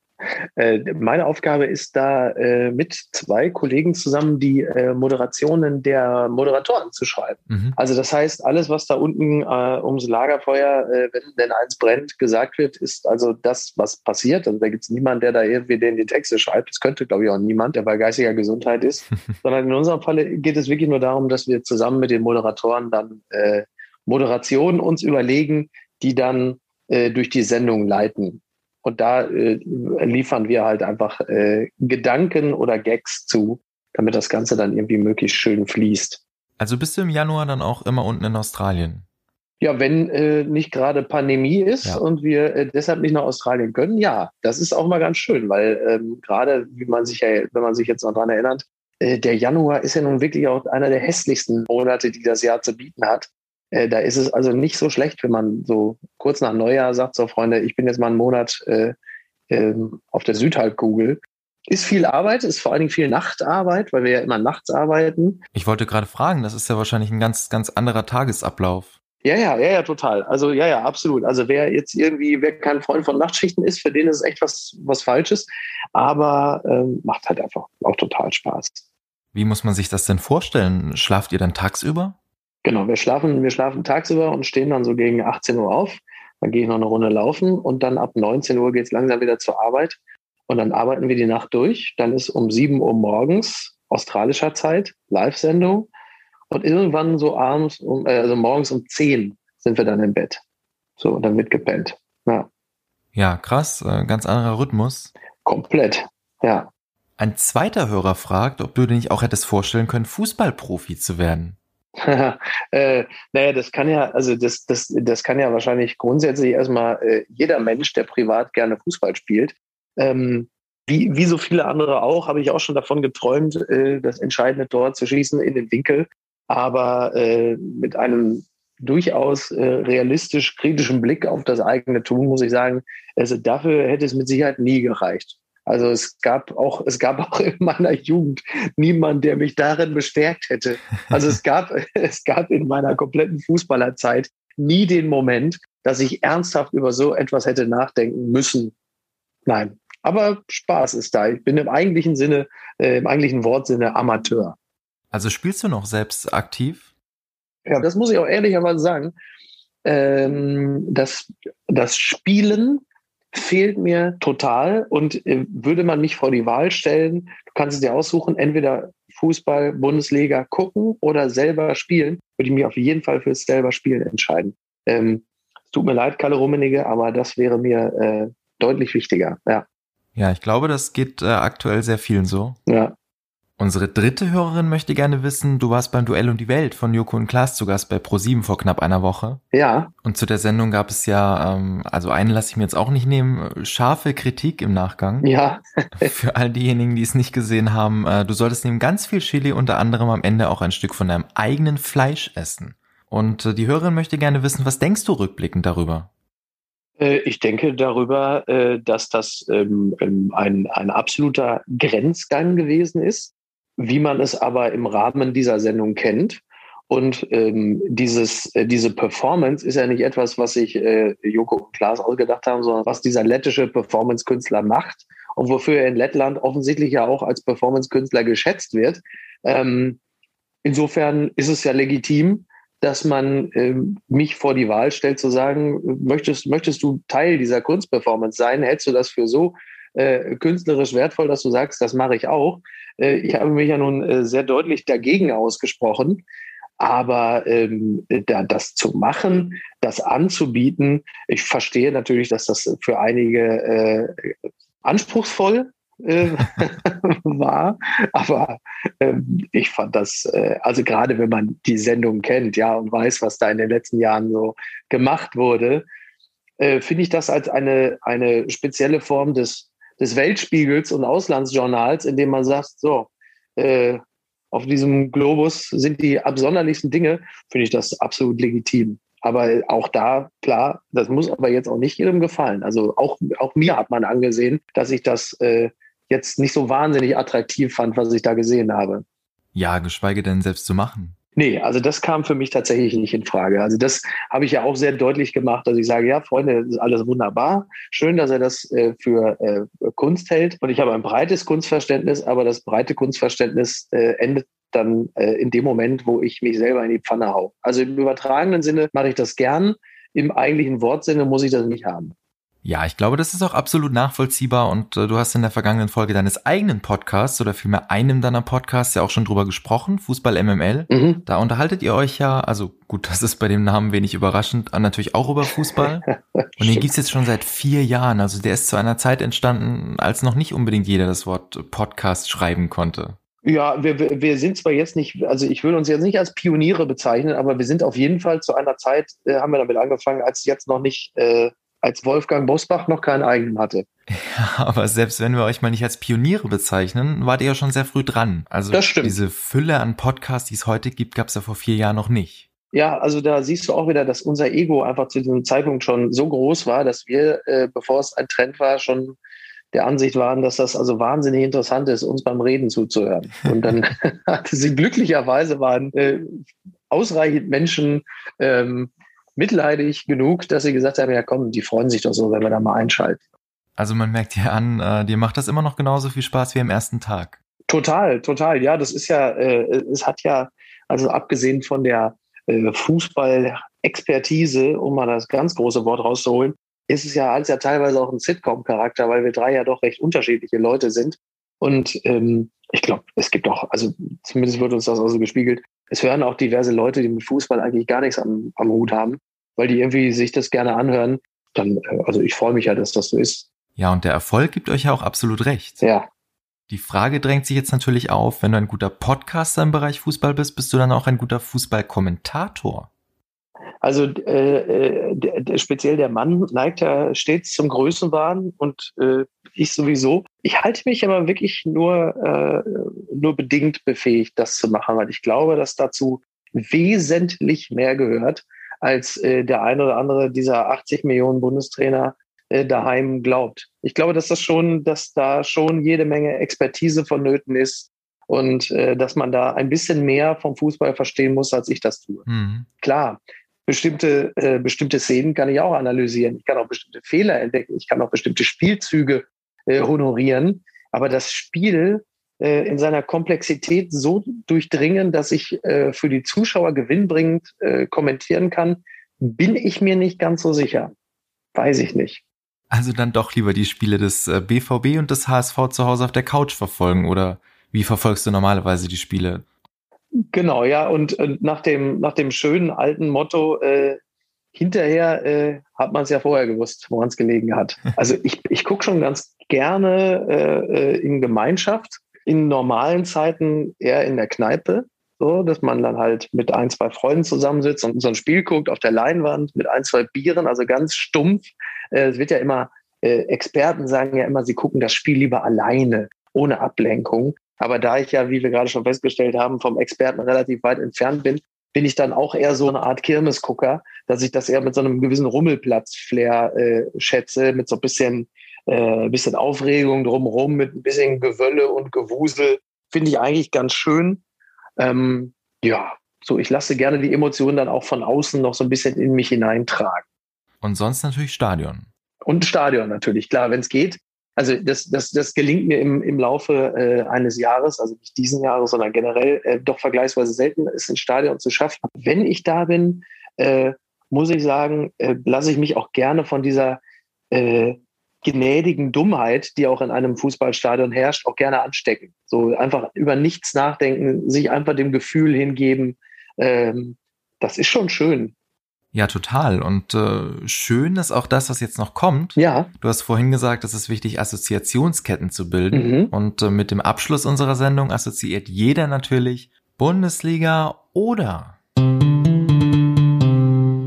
[0.55, 6.91] Äh, meine Aufgabe ist da äh, mit zwei Kollegen zusammen die äh, Moderationen der Moderatoren
[6.91, 7.39] zu schreiben.
[7.47, 7.73] Mhm.
[7.75, 12.77] Also das heißt, alles, was da unten ums Lagerfeuer, wenn denn eins brennt, gesagt wird,
[12.77, 14.47] ist also das, was passiert.
[14.47, 16.69] Also da gibt es niemanden, der da irgendwie den die Texte schreibt.
[16.69, 19.05] Das könnte, glaube ich, auch niemand, der bei geistiger Gesundheit ist.
[19.43, 22.91] Sondern in unserem Falle geht es wirklich nur darum, dass wir zusammen mit den Moderatoren
[22.91, 23.63] dann äh,
[24.05, 25.69] Moderationen uns überlegen,
[26.01, 28.41] die dann durch die Sendung leiten.
[28.87, 29.59] Und da äh,
[30.05, 33.59] liefern wir halt einfach äh, Gedanken oder Gags zu,
[33.91, 36.23] damit das Ganze dann irgendwie möglichst schön fließt.
[36.57, 39.03] Also bist du im Januar dann auch immer unten in Australien?
[39.59, 41.97] Ja, wenn äh, nicht gerade Pandemie ist ja.
[41.97, 45.49] und wir äh, deshalb nicht nach Australien können, ja, das ist auch mal ganz schön,
[45.49, 48.63] weil ähm, gerade, wie man sich ja, wenn man sich jetzt noch dran erinnert,
[48.99, 52.61] äh, der Januar ist ja nun wirklich auch einer der hässlichsten Monate, die das Jahr
[52.61, 53.27] zu bieten hat.
[53.69, 57.15] Äh, da ist es also nicht so schlecht, wenn man so kurz nach Neujahr sagt,
[57.15, 58.93] so Freunde, ich bin jetzt mal einen Monat äh,
[59.49, 59.73] äh,
[60.11, 61.19] auf der Südhalbkugel.
[61.69, 65.41] Ist viel Arbeit, ist vor allen Dingen viel Nachtarbeit, weil wir ja immer nachts arbeiten.
[65.51, 69.01] Ich wollte gerade fragen, das ist ja wahrscheinlich ein ganz, ganz anderer Tagesablauf.
[69.23, 70.23] Ja, ja, ja, ja, total.
[70.23, 71.25] Also ja, ja, absolut.
[71.25, 74.41] Also wer jetzt irgendwie, wer kein Freund von Nachtschichten ist, für den ist es echt
[74.41, 75.45] was, was Falsches.
[75.91, 78.69] Aber ähm, macht halt einfach auch total Spaß.
[79.33, 80.95] Wie muss man sich das denn vorstellen?
[80.95, 82.17] Schlaft ihr dann tagsüber?
[82.67, 85.99] Genau, wir schlafen, wir schlafen tagsüber und stehen dann so gegen 18 Uhr auf.
[86.41, 89.21] Dann gehe ich noch eine Runde laufen und dann ab 19 Uhr geht es langsam
[89.21, 89.95] wieder zur Arbeit.
[90.47, 91.93] Und dann arbeiten wir die Nacht durch.
[91.95, 95.87] Dann ist um 7 Uhr morgens australischer Zeit, Live-Sendung.
[96.49, 100.41] Und irgendwann so abends, um, äh, also morgens um 10 sind wir dann im Bett.
[100.97, 101.97] So, und dann wird gepennt.
[102.25, 102.49] Ja.
[103.13, 105.13] Ja, krass, äh, ganz anderer Rhythmus.
[105.43, 106.05] Komplett,
[106.41, 106.69] ja.
[107.15, 111.57] Ein zweiter Hörer fragt, ob du dir nicht auch hättest vorstellen können, Fußballprofi zu werden.
[112.71, 117.25] äh, naja, das kann ja, also das, das, das kann ja wahrscheinlich grundsätzlich erstmal äh,
[117.29, 119.55] jeder Mensch, der privat gerne Fußball spielt.
[119.97, 120.49] Ähm,
[120.87, 124.69] wie, wie so viele andere auch, habe ich auch schon davon geträumt, äh, das entscheidende
[124.69, 126.07] Tor zu schießen in den Winkel.
[126.47, 128.45] Aber äh, mit einem
[128.79, 132.83] durchaus äh, realistisch kritischen Blick auf das eigene Tun, muss ich sagen,
[133.15, 135.37] also dafür hätte es mit Sicherheit nie gereicht.
[135.67, 138.41] Also es gab auch, es gab auch in meiner Jugend
[138.77, 140.77] niemand, der mich darin bestärkt hätte.
[141.09, 146.73] Also es gab, es gab in meiner kompletten Fußballerzeit nie den Moment, dass ich ernsthaft
[146.73, 148.75] über so etwas hätte nachdenken müssen.
[149.45, 149.79] Nein.
[150.03, 151.27] Aber Spaß ist da.
[151.27, 154.57] Ich bin im eigentlichen Sinne, äh, im eigentlichen Wortsinne Amateur.
[155.09, 156.95] Also spielst du noch selbst aktiv?
[157.65, 159.13] Ja, das muss ich auch ehrlicherweise sagen.
[159.83, 161.27] Ähm, das,
[161.67, 162.86] das Spielen
[163.39, 164.85] fehlt mir total.
[164.89, 168.91] Und äh, würde man mich vor die Wahl stellen, du kannst es dir aussuchen, entweder
[169.15, 174.03] Fußball, Bundesliga gucken oder selber spielen, würde ich mich auf jeden Fall fürs selber Spielen
[174.03, 174.55] entscheiden.
[174.85, 175.25] Ähm,
[175.63, 178.27] es tut mir leid, Kalle Rummenigge, aber das wäre mir äh,
[178.59, 179.65] deutlich wichtiger, ja.
[180.13, 182.55] Ja, ich glaube, das geht äh, aktuell sehr vielen so.
[182.67, 182.95] Ja.
[183.59, 187.17] Unsere dritte Hörerin möchte gerne wissen, du warst beim Duell um die Welt von Joko
[187.17, 189.39] und Klaas zu Gast bei ProSieben vor knapp einer Woche.
[189.51, 189.93] Ja.
[190.03, 192.91] Und zu der Sendung gab es ja, ähm, also eine lasse ich mir jetzt auch
[192.91, 195.25] nicht nehmen, scharfe Kritik im Nachgang.
[195.25, 195.61] Ja.
[195.97, 199.51] Für all diejenigen, die es nicht gesehen haben, äh, du solltest neben ganz viel Chili
[199.53, 202.75] unter anderem am Ende auch ein Stück von deinem eigenen Fleisch essen.
[203.09, 206.11] Und äh, die Hörerin möchte gerne wissen, was denkst du rückblickend darüber?
[206.99, 213.33] Äh, ich denke darüber, äh, dass das ähm, ähm, ein, ein absoluter Grenzgang gewesen ist
[213.77, 216.41] wie man es aber im Rahmen dieser Sendung kennt.
[216.87, 221.73] Und ähm, dieses, äh, diese Performance ist ja nicht etwas, was sich äh, Joko und
[221.73, 226.91] Klaas ausgedacht haben, sondern was dieser lettische Performance-Künstler macht und wofür er in Lettland offensichtlich
[226.91, 229.01] ja auch als Performance-Künstler geschätzt wird.
[229.43, 229.99] Ähm,
[230.63, 232.45] insofern ist es ja legitim,
[232.79, 237.59] dass man ähm, mich vor die Wahl stellt, zu sagen, möchtest, möchtest du Teil dieser
[237.59, 238.63] Kunstperformance sein?
[238.63, 239.55] Hältst du das für so
[239.97, 242.61] äh, künstlerisch wertvoll, dass du sagst, das mache ich auch.
[242.97, 246.23] Äh, ich habe mich ja nun äh, sehr deutlich dagegen ausgesprochen.
[246.79, 254.13] Aber ähm, da, das zu machen, das anzubieten, ich verstehe natürlich, dass das für einige
[254.21, 254.33] äh,
[254.83, 255.71] anspruchsvoll
[256.03, 256.29] äh,
[257.23, 257.79] war.
[258.13, 258.59] Aber
[258.99, 263.23] ähm, ich fand das, äh, also gerade wenn man die Sendung kennt, ja, und weiß,
[263.23, 264.53] was da in den letzten Jahren so
[264.89, 265.83] gemacht wurde,
[266.57, 272.17] äh, finde ich das als eine, eine spezielle Form des des Weltspiegels und Auslandsjournals, in
[272.17, 273.07] dem man sagt, so,
[273.55, 273.99] äh,
[274.49, 277.19] auf diesem Globus sind die absonderlichsten Dinge,
[277.51, 278.99] finde ich das absolut legitim.
[279.21, 282.63] Aber auch da, klar, das muss aber jetzt auch nicht jedem gefallen.
[282.63, 285.69] Also auch, auch mir hat man angesehen, dass ich das äh,
[286.09, 289.03] jetzt nicht so wahnsinnig attraktiv fand, was ich da gesehen habe.
[289.53, 291.15] Ja, geschweige denn selbst zu machen.
[291.39, 293.61] Nee, also das kam für mich tatsächlich nicht in Frage.
[293.61, 296.71] Also das habe ich ja auch sehr deutlich gemacht, dass ich sage, ja, Freunde, das
[296.71, 297.67] ist alles wunderbar.
[297.91, 300.57] Schön, dass er das äh, für äh, Kunst hält.
[300.61, 305.51] Und ich habe ein breites Kunstverständnis, aber das breite Kunstverständnis äh, endet dann äh, in
[305.51, 307.53] dem Moment, wo ich mich selber in die Pfanne hau.
[307.61, 309.75] Also im übertragenen Sinne mache ich das gern.
[310.13, 312.13] Im eigentlichen Wortsinne muss ich das nicht haben.
[312.61, 315.87] Ja, ich glaube, das ist auch absolut nachvollziehbar und äh, du hast in der vergangenen
[315.87, 320.41] Folge deines eigenen Podcasts oder vielmehr einem deiner Podcasts ja auch schon drüber gesprochen, Fußball
[320.43, 320.85] MML.
[320.89, 321.21] Mhm.
[321.25, 325.15] Da unterhaltet ihr euch ja, also gut, das ist bei dem Namen wenig überraschend, natürlich
[325.15, 326.01] auch über Fußball.
[326.33, 328.19] und den gibt's jetzt schon seit vier Jahren.
[328.19, 332.29] Also der ist zu einer Zeit entstanden, als noch nicht unbedingt jeder das Wort Podcast
[332.29, 333.17] schreiben konnte.
[333.43, 336.85] Ja, wir, wir sind zwar jetzt nicht, also ich würde uns jetzt nicht als Pioniere
[336.85, 340.21] bezeichnen, aber wir sind auf jeden Fall zu einer Zeit, äh, haben wir damit angefangen,
[340.21, 343.85] als jetzt noch nicht äh, als Wolfgang Bosbach noch keinen eigenen hatte.
[344.37, 347.71] Ja, aber selbst wenn wir euch mal nicht als Pioniere bezeichnen, wart ihr ja schon
[347.71, 348.45] sehr früh dran.
[348.49, 351.97] Also diese Fülle an Podcasts, die es heute gibt, gab es ja vor vier Jahren
[351.97, 352.49] noch nicht.
[352.71, 356.13] Ja, also da siehst du auch wieder, dass unser Ego einfach zu diesem Zeitpunkt schon
[356.13, 359.17] so groß war, dass wir, äh, bevor es ein Trend war, schon
[359.73, 363.31] der Ansicht waren, dass das also wahnsinnig interessant ist, uns beim Reden zuzuhören.
[363.49, 363.85] Und dann
[364.27, 366.19] hatte sie glücklicherweise waren äh,
[366.89, 368.03] ausreichend Menschen
[368.39, 368.91] ähm,
[369.37, 372.49] mitleidig genug, dass sie gesagt haben, ja komm, die freuen sich doch so, wenn wir
[372.49, 373.23] da mal einschalten.
[373.75, 376.59] Also man merkt dir an, äh, dir macht das immer noch genauso viel Spaß wie
[376.59, 377.39] am ersten Tag.
[377.67, 378.63] Total, total.
[378.63, 380.49] Ja, das ist ja, äh, es hat ja,
[380.87, 382.15] also abgesehen von der
[382.47, 386.55] äh, Fußball-Expertise, um mal das ganz große Wort rauszuholen,
[386.87, 389.99] ist es ja als ja teilweise auch ein Sitcom-Charakter, weil wir drei ja doch recht
[389.99, 391.19] unterschiedliche Leute sind.
[391.59, 395.61] Und ähm, ich glaube, es gibt auch, also zumindest wird uns das auch so gespiegelt,
[395.89, 399.17] es hören auch diverse Leute, die mit Fußball eigentlich gar nichts am, am Hut haben,
[399.55, 401.19] weil die irgendwie sich das gerne anhören.
[401.53, 403.49] Dann, äh, also ich freue mich ja, dass das so ist.
[403.75, 405.81] Ja, und der Erfolg gibt euch ja auch absolut recht.
[405.81, 406.09] Ja.
[406.69, 410.33] Die Frage drängt sich jetzt natürlich auf, wenn du ein guter Podcaster im Bereich Fußball
[410.33, 412.91] bist, bist du dann auch ein guter Fußballkommentator?
[413.87, 419.23] Also äh, äh, speziell der Mann neigt ja stets zum Größenwahn und äh,
[419.53, 420.25] ich sowieso.
[420.41, 422.69] Ich halte mich aber wirklich nur, äh,
[423.15, 426.21] nur bedingt befähigt, das zu machen, weil ich glaube, dass dazu
[426.51, 428.43] wesentlich mehr gehört,
[428.81, 432.17] als äh, der ein oder andere dieser 80 Millionen Bundestrainer
[432.49, 433.69] äh, daheim glaubt.
[433.81, 437.93] Ich glaube, dass das schon, dass da schon jede Menge Expertise vonnöten ist
[438.25, 442.01] und äh, dass man da ein bisschen mehr vom Fußball verstehen muss, als ich das
[442.01, 442.23] tue.
[442.25, 442.65] Mhm.
[442.81, 443.21] Klar,
[443.67, 446.37] bestimmte, äh, bestimmte Szenen kann ich auch analysieren.
[446.37, 447.75] Ich kann auch bestimmte Fehler entdecken.
[447.77, 449.25] Ich kann auch bestimmte Spielzüge
[449.65, 450.63] äh, honorieren.
[450.91, 452.05] Aber das Spiel
[452.39, 458.49] äh, in seiner Komplexität so durchdringen, dass ich äh, für die Zuschauer gewinnbringend äh, kommentieren
[458.49, 458.83] kann,
[459.19, 460.93] bin ich mir nicht ganz so sicher.
[461.53, 462.23] Weiß ich nicht.
[462.69, 466.11] Also dann doch lieber die Spiele des BVB äh, und des HSV zu Hause auf
[466.13, 469.43] der Couch verfolgen oder wie verfolgst du normalerweise die Spiele?
[470.31, 473.97] Genau, ja, und, und nach, dem, nach dem schönen alten Motto, äh,
[474.51, 477.77] hinterher äh, hat man es ja vorher gewusst, woran es gelegen hat.
[477.95, 484.05] Also ich, ich gucke schon ganz gerne äh, äh, in Gemeinschaft, in normalen Zeiten eher
[484.05, 484.85] in der Kneipe,
[485.19, 488.69] so dass man dann halt mit ein, zwei Freunden zusammensitzt und so ein Spiel guckt
[488.69, 491.47] auf der Leinwand mit ein, zwei Bieren, also ganz stumpf.
[491.91, 495.43] Äh, es wird ja immer, äh, Experten sagen ja immer, sie gucken das Spiel lieber
[495.43, 497.35] alleine, ohne Ablenkung.
[497.57, 501.23] Aber da ich ja, wie wir gerade schon festgestellt haben, vom Experten relativ weit entfernt
[501.23, 501.39] bin,
[501.73, 504.81] bin ich dann auch eher so eine Art Kirmesgucker, dass ich das eher mit so
[504.81, 508.29] einem gewissen Rummelplatz-Flair äh, schätze, mit so ein bisschen,
[508.65, 512.59] äh, bisschen Aufregung drumherum, mit ein bisschen Gewölle und Gewusel.
[512.91, 514.23] Finde ich eigentlich ganz schön.
[514.79, 515.93] Ähm, ja,
[516.23, 519.13] so ich lasse gerne die Emotionen dann auch von außen noch so ein bisschen in
[519.13, 520.07] mich hineintragen.
[520.61, 521.85] Und sonst natürlich Stadion.
[522.23, 523.99] Und Stadion natürlich, klar, wenn es geht
[524.37, 528.43] also das, das, das gelingt mir im, im Laufe äh, eines Jahres, also nicht diesen
[528.43, 531.79] Jahres, sondern generell äh, doch vergleichsweise selten, ist ein Stadion zu schaffen.
[531.95, 533.03] Wenn ich da bin,
[533.37, 533.73] äh,
[534.11, 536.81] muss ich sagen, äh, lasse ich mich auch gerne von dieser
[537.31, 537.77] äh,
[538.23, 542.13] gnädigen Dummheit, die auch in einem Fußballstadion herrscht, auch gerne anstecken.
[542.27, 545.97] So einfach über nichts nachdenken, sich einfach dem Gefühl hingeben.
[546.37, 546.97] Ähm,
[547.39, 548.35] das ist schon schön.
[548.97, 549.61] Ja, total.
[549.61, 552.35] Und äh, schön ist auch das, was jetzt noch kommt.
[552.35, 552.65] Ja.
[552.81, 555.91] Du hast vorhin gesagt, es ist wichtig, Assoziationsketten zu bilden.
[555.91, 556.05] Mhm.
[556.05, 561.59] Und äh, mit dem Abschluss unserer Sendung assoziiert jeder natürlich Bundesliga oder.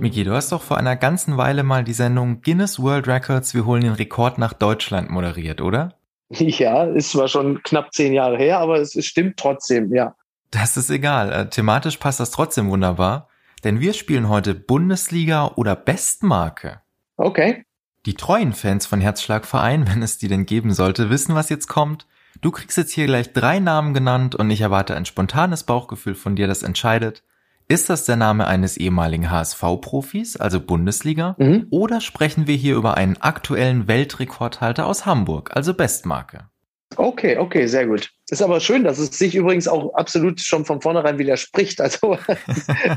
[0.00, 3.66] Miki, du hast doch vor einer ganzen Weile mal die Sendung Guinness World Records, wir
[3.66, 5.94] holen den Rekord nach Deutschland moderiert, oder?
[6.28, 10.14] Ja, ist zwar schon knapp zehn Jahre her, aber es, stimmt trotzdem, ja.
[10.52, 11.32] Das ist egal.
[11.32, 13.26] Äh, thematisch passt das trotzdem wunderbar,
[13.64, 16.80] denn wir spielen heute Bundesliga oder Bestmarke.
[17.16, 17.64] Okay.
[18.06, 22.06] Die treuen Fans von Herzschlagverein, wenn es die denn geben sollte, wissen, was jetzt kommt.
[22.40, 26.36] Du kriegst jetzt hier gleich drei Namen genannt und ich erwarte ein spontanes Bauchgefühl von
[26.36, 27.22] dir, das entscheidet.
[27.70, 31.36] Ist das der Name eines ehemaligen HSV-Profis, also Bundesliga?
[31.38, 31.68] Mhm.
[31.70, 36.49] Oder sprechen wir hier über einen aktuellen Weltrekordhalter aus Hamburg, also Bestmarke?
[36.96, 38.10] Okay, okay, sehr gut.
[38.30, 41.80] Ist aber schön, dass es sich übrigens auch absolut schon von vornherein widerspricht.
[41.90, 42.18] Also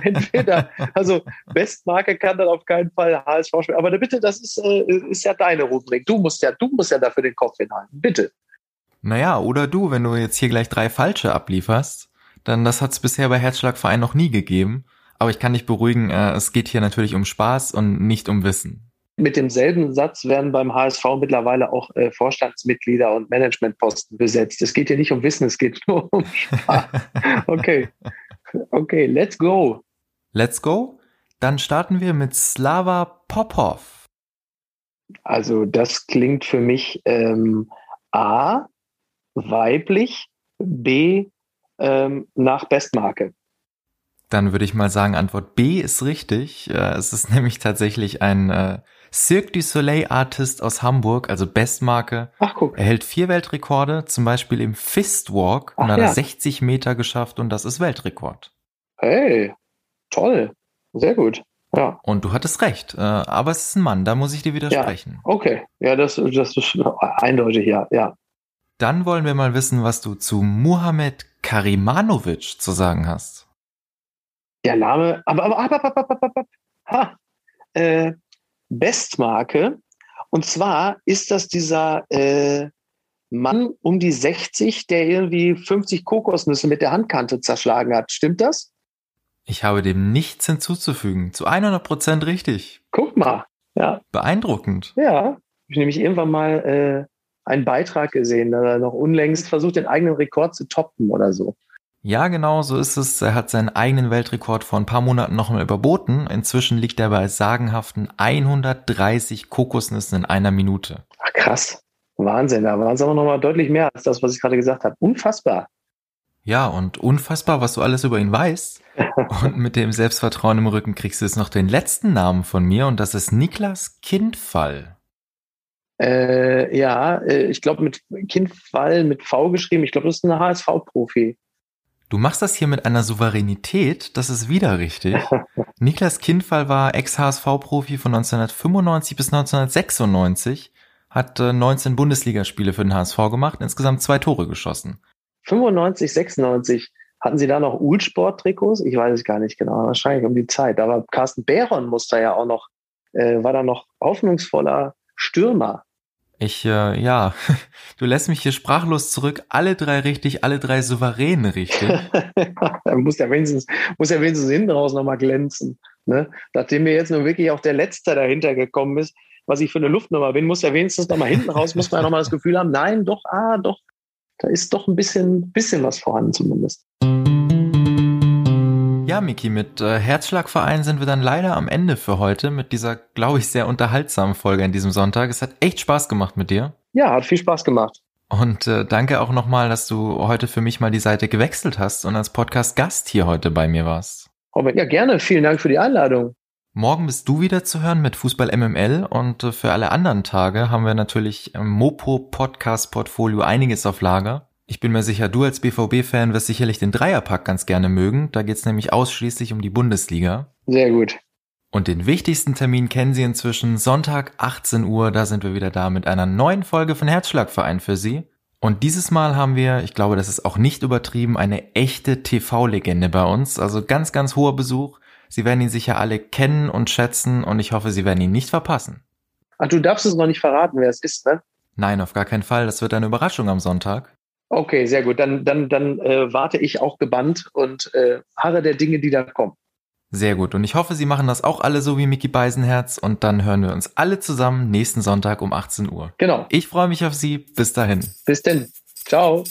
[0.03, 1.21] entweder, also
[1.53, 3.77] Bestmarke kann dann auf keinen Fall HSV spielen.
[3.77, 6.05] Aber bitte, das ist, äh, ist ja deine Rubrik.
[6.05, 8.01] Du musst ja, du musst ja dafür den Kopf hinhalten.
[8.01, 8.31] Bitte.
[9.01, 12.09] Naja, oder du, wenn du jetzt hier gleich drei falsche ablieferst,
[12.43, 14.85] dann das hat es bisher bei Herzschlagverein noch nie gegeben.
[15.19, 18.43] Aber ich kann dich beruhigen, äh, es geht hier natürlich um Spaß und nicht um
[18.43, 18.91] Wissen.
[19.15, 24.61] Mit demselben Satz werden beim HSV mittlerweile auch äh, Vorstandsmitglieder und Managementposten besetzt.
[24.61, 26.87] Es geht hier nicht um Wissen, es geht nur um Spaß.
[27.47, 27.89] Okay.
[28.71, 29.83] Okay, let's go.
[30.31, 30.99] Let's go?
[31.39, 34.05] Dann starten wir mit Slava Popov.
[35.23, 37.69] Also das klingt für mich ähm,
[38.11, 38.67] A,
[39.35, 41.29] weiblich, B,
[41.79, 43.33] ähm, nach Bestmarke.
[44.29, 46.69] Dann würde ich mal sagen, Antwort B ist richtig.
[46.69, 48.79] Äh, es ist nämlich tatsächlich ein äh,
[49.13, 52.31] Cirque du Soleil Artist aus Hamburg, also Bestmarke.
[52.39, 52.77] Ach, guck.
[52.77, 56.07] Er hält vier Weltrekorde, zum Beispiel im Fistwalk Ach, und hat ja.
[56.07, 58.51] 60 Meter geschafft und das ist Weltrekord.
[58.97, 59.53] Hey,
[60.09, 60.51] toll.
[60.93, 61.43] Sehr gut.
[61.75, 61.99] Ja.
[62.03, 65.13] Und du hattest recht, äh, aber es ist ein Mann, da muss ich dir widersprechen.
[65.13, 68.15] Ja, okay, ja, das, das ist eindeutig, ja, ja.
[68.77, 73.47] Dann wollen wir mal wissen, was du zu Muhammad Karimanovic zu sagen hast.
[74.65, 76.45] Der Name, aber, aber, aber, aber, aber, aber,
[76.85, 77.17] ha,
[77.73, 78.13] äh,
[78.79, 79.77] Bestmarke.
[80.29, 82.69] Und zwar ist das dieser äh,
[83.29, 88.11] Mann um die 60, der irgendwie 50 Kokosnüsse mit der Handkante zerschlagen hat.
[88.11, 88.71] Stimmt das?
[89.45, 91.33] Ich habe dem nichts hinzuzufügen.
[91.33, 92.81] Zu 100 Prozent richtig.
[92.91, 93.45] Guck mal.
[93.75, 94.01] Ja.
[94.11, 94.93] Beeindruckend.
[94.95, 95.37] Ja.
[95.67, 97.13] Ich nämlich irgendwann mal äh,
[97.45, 101.55] einen Beitrag gesehen, da er noch unlängst versucht, den eigenen Rekord zu toppen oder so.
[102.05, 103.21] Ja, genau, so ist es.
[103.21, 106.27] Er hat seinen eigenen Weltrekord vor ein paar Monaten nochmal überboten.
[106.27, 111.05] Inzwischen liegt er bei sagenhaften 130 Kokosnüssen in einer Minute.
[111.19, 111.81] Ach, krass.
[112.17, 114.95] Wahnsinn, da waren es aber nochmal deutlich mehr als das, was ich gerade gesagt habe.
[114.99, 115.67] Unfassbar.
[116.43, 118.81] Ja, und unfassbar, was du alles über ihn weißt.
[119.43, 122.85] und mit dem Selbstvertrauen im Rücken kriegst du jetzt noch den letzten Namen von mir
[122.87, 124.97] und das ist Niklas Kindfall.
[126.01, 129.85] Äh, ja, äh, ich glaube mit Kindfall mit V geschrieben.
[129.85, 131.37] Ich glaube, das ist ein HSV-Profi.
[132.09, 135.15] Du machst das hier mit einer Souveränität, das ist wieder richtig.
[135.79, 140.71] Niklas Kindfall war Ex-HSV-Profi von 1995 bis 1996,
[141.09, 144.99] hat 19 äh, Bundesligaspiele für den HSV gemacht, insgesamt zwei Tore geschossen.
[145.43, 146.91] 95, 96.
[147.19, 148.81] Hatten Sie da noch Ulsport-Trikots?
[148.81, 149.85] Ich weiß es gar nicht genau.
[149.87, 150.79] Wahrscheinlich um die Zeit.
[150.79, 152.67] Aber Carsten Behron muss da ja auch noch,
[153.13, 155.83] äh, war da noch hoffnungsvoller Stürmer.
[156.43, 157.33] Ich, äh, ja,
[157.97, 159.43] du lässt mich hier sprachlos zurück.
[159.49, 161.89] Alle drei richtig, alle drei souveräne richtig.
[162.95, 163.65] muss ja wenigstens,
[163.97, 165.79] muss ja wenigstens hinten raus nochmal glänzen.
[166.05, 166.29] Ne?
[166.53, 169.87] Nachdem mir jetzt nur wirklich auch der Letzte dahinter gekommen ist, was ich für eine
[169.87, 172.71] Luftnummer bin, muss ja wenigstens nochmal hinten raus, muss man ja nochmal das Gefühl haben,
[172.71, 173.79] nein, doch, ah, doch,
[174.37, 176.85] da ist doch ein bisschen, bisschen was vorhanden zumindest.
[179.13, 182.95] Ja, Miki, mit äh, Herzschlagverein sind wir dann leider am Ende für heute mit dieser,
[182.95, 185.29] glaube ich, sehr unterhaltsamen Folge an diesem Sonntag.
[185.29, 186.73] Es hat echt Spaß gemacht mit dir.
[186.93, 188.01] Ja, hat viel Spaß gemacht.
[188.27, 192.05] Und äh, danke auch nochmal, dass du heute für mich mal die Seite gewechselt hast
[192.05, 194.31] und als Podcast-Gast hier heute bei mir warst.
[194.55, 195.19] Robert, ja, gerne.
[195.19, 196.33] Vielen Dank für die Einladung.
[196.73, 200.71] Morgen bist du wieder zu hören mit Fußball MML und äh, für alle anderen Tage
[200.71, 204.49] haben wir natürlich im Mopo Podcast Portfolio einiges auf Lager.
[204.73, 208.29] Ich bin mir sicher, du als BVB-Fan wirst sicherlich den Dreierpack ganz gerne mögen.
[208.31, 210.55] Da geht's nämlich ausschließlich um die Bundesliga.
[210.65, 211.19] Sehr gut.
[211.69, 213.77] Und den wichtigsten Termin kennen Sie inzwischen.
[213.77, 217.95] Sonntag 18 Uhr, da sind wir wieder da mit einer neuen Folge von Herzschlagverein für
[217.95, 218.23] Sie.
[218.61, 223.09] Und dieses Mal haben wir, ich glaube, das ist auch nicht übertrieben, eine echte TV-Legende
[223.09, 223.59] bei uns.
[223.59, 224.99] Also ganz, ganz hoher Besuch.
[225.29, 228.49] Sie werden ihn sicher alle kennen und schätzen und ich hoffe, Sie werden ihn nicht
[228.49, 229.03] verpassen.
[229.59, 231.43] Ach, du darfst es noch nicht verraten, wer es ist, ne?
[231.75, 232.65] Nein, auf gar keinen Fall.
[232.65, 234.17] Das wird eine Überraschung am Sonntag.
[234.49, 235.19] Okay, sehr gut.
[235.19, 239.23] Dann, dann, dann äh, warte ich auch gebannt und äh, harre der Dinge, die da
[239.23, 239.53] kommen.
[240.11, 240.53] Sehr gut.
[240.53, 242.99] Und ich hoffe, Sie machen das auch alle so wie Mickey Beisenherz.
[242.99, 246.13] Und dann hören wir uns alle zusammen nächsten Sonntag um 18 Uhr.
[246.19, 246.45] Genau.
[246.49, 247.39] Ich freue mich auf Sie.
[247.39, 248.07] Bis dahin.
[248.25, 248.71] Bis denn.
[249.05, 249.43] Ciao.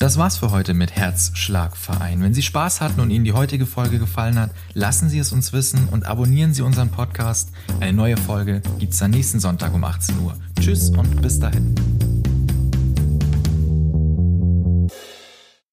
[0.00, 2.22] Das war's für heute mit Herzschlagverein.
[2.22, 5.52] Wenn Sie Spaß hatten und Ihnen die heutige Folge gefallen hat, lassen Sie es uns
[5.52, 7.50] wissen und abonnieren Sie unseren Podcast.
[7.80, 10.36] Eine neue Folge gibt's dann nächsten Sonntag um 18 Uhr.
[10.60, 11.74] Tschüss und bis dahin.